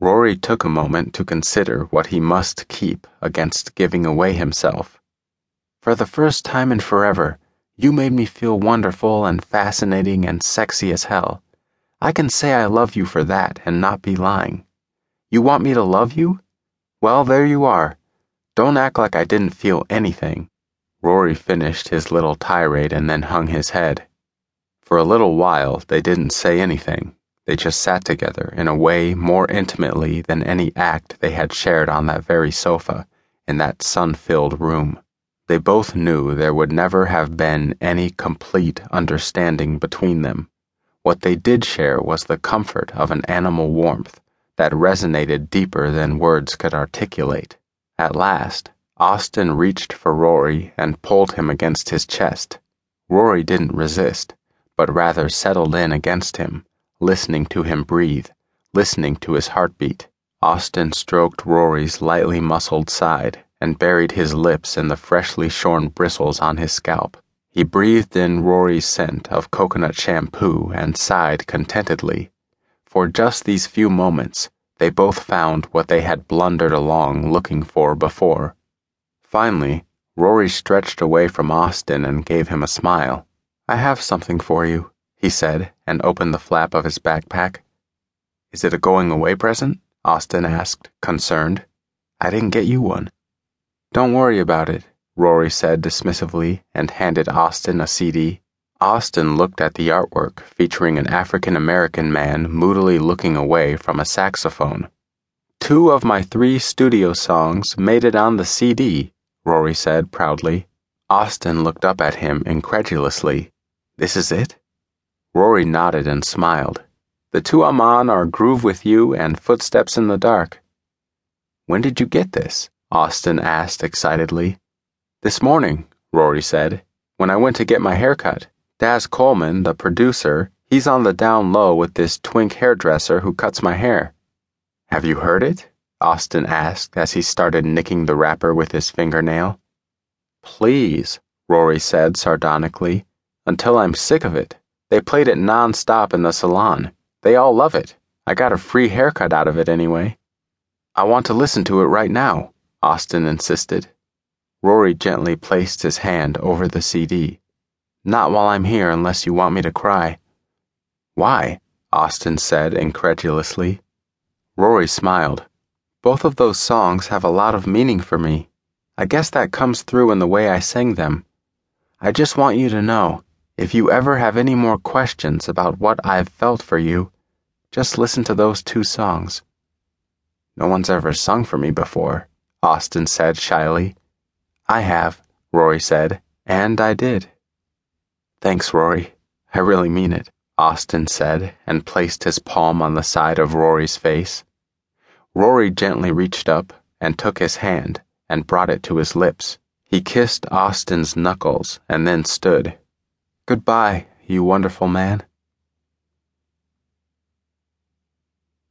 [0.00, 5.00] Rory took a moment to consider what he must keep against giving away himself.
[5.82, 7.38] For the first time in forever,
[7.76, 11.42] you made me feel wonderful and fascinating and sexy as hell.
[12.00, 14.64] I can say I love you for that and not be lying.
[15.30, 16.40] You want me to love you?
[17.02, 17.96] Well, there you are.
[18.54, 20.48] Don't act like I didn't feel anything.
[21.02, 24.06] Rory finished his little tirade and then hung his head.
[24.80, 27.16] For a little while, they didn't say anything.
[27.48, 31.88] They just sat together in a way more intimately than any act they had shared
[31.88, 33.06] on that very sofa
[33.46, 35.00] in that sun filled room.
[35.46, 40.50] They both knew there would never have been any complete understanding between them.
[41.02, 44.20] What they did share was the comfort of an animal warmth
[44.56, 47.56] that resonated deeper than words could articulate.
[47.98, 52.58] At last, Austin reached for Rory and pulled him against his chest.
[53.08, 54.34] Rory didn't resist,
[54.76, 56.66] but rather settled in against him
[57.00, 58.26] listening to him breathe,
[58.74, 60.08] listening to his heartbeat.
[60.42, 66.40] Austin stroked Rory's lightly muscled side and buried his lips in the freshly shorn bristles
[66.40, 67.16] on his scalp.
[67.50, 72.30] He breathed in Rory's scent of coconut shampoo and sighed contentedly.
[72.84, 77.94] For just these few moments, they both found what they had blundered along looking for
[77.94, 78.54] before.
[79.22, 79.84] Finally,
[80.16, 83.26] Rory stretched away from Austin and gave him a smile.
[83.68, 87.58] I have something for you he said, and opened the flap of his backpack.
[88.52, 89.80] Is it a going away present?
[90.04, 91.64] Austin asked, concerned.
[92.20, 93.10] I didn't get you one.
[93.92, 94.84] Don't worry about it,
[95.16, 98.40] Rory said dismissively and handed Austin a CD.
[98.80, 104.04] Austin looked at the artwork featuring an African American man moodily looking away from a
[104.04, 104.88] saxophone.
[105.58, 109.12] Two of my three studio songs made it on the CD,
[109.44, 110.68] Rory said proudly.
[111.10, 113.50] Austin looked up at him incredulously.
[113.96, 114.56] This is it?
[115.34, 116.82] Rory nodded and smiled.
[117.32, 120.62] The two I'm are Groove with You and Footsteps in the Dark.
[121.66, 122.70] When did you get this?
[122.90, 124.58] Austin asked excitedly.
[125.22, 126.82] This morning, Rory said,
[127.18, 128.46] when I went to get my haircut.
[128.78, 133.62] Daz Coleman, the producer, he's on the down low with this twink hairdresser who cuts
[133.62, 134.14] my hair.
[134.86, 135.68] Have you heard it?
[136.00, 139.60] Austin asked as he started nicking the wrapper with his fingernail.
[140.42, 141.18] Please,
[141.48, 143.04] Rory said sardonically,
[143.44, 144.56] until I'm sick of it.
[144.90, 146.92] They played it non-stop in the salon.
[147.22, 147.94] They all love it.
[148.26, 150.16] I got a free haircut out of it anyway.
[150.94, 153.88] I want to listen to it right now, Austin insisted.
[154.62, 157.40] Rory gently placed his hand over the CD.
[158.04, 160.18] Not while I'm here unless you want me to cry.
[161.14, 161.60] Why?
[161.92, 163.80] Austin said incredulously.
[164.56, 165.44] Rory smiled.
[166.02, 168.48] Both of those songs have a lot of meaning for me.
[168.96, 171.24] I guess that comes through in the way I sing them.
[172.00, 173.22] I just want you to know
[173.58, 177.10] if you ever have any more questions about what I've felt for you,
[177.72, 179.42] just listen to those two songs.
[180.56, 182.28] No one's ever sung for me before,
[182.62, 183.96] Austin said shyly.
[184.68, 185.20] I have,
[185.50, 187.30] Rory said, and I did.
[188.40, 189.14] Thanks, Rory.
[189.52, 193.96] I really mean it, Austin said, and placed his palm on the side of Rory's
[193.96, 194.44] face.
[195.34, 199.58] Rory gently reached up and took his hand and brought it to his lips.
[199.82, 202.78] He kissed Austin's knuckles and then stood.
[203.48, 205.22] Goodbye, you wonderful man.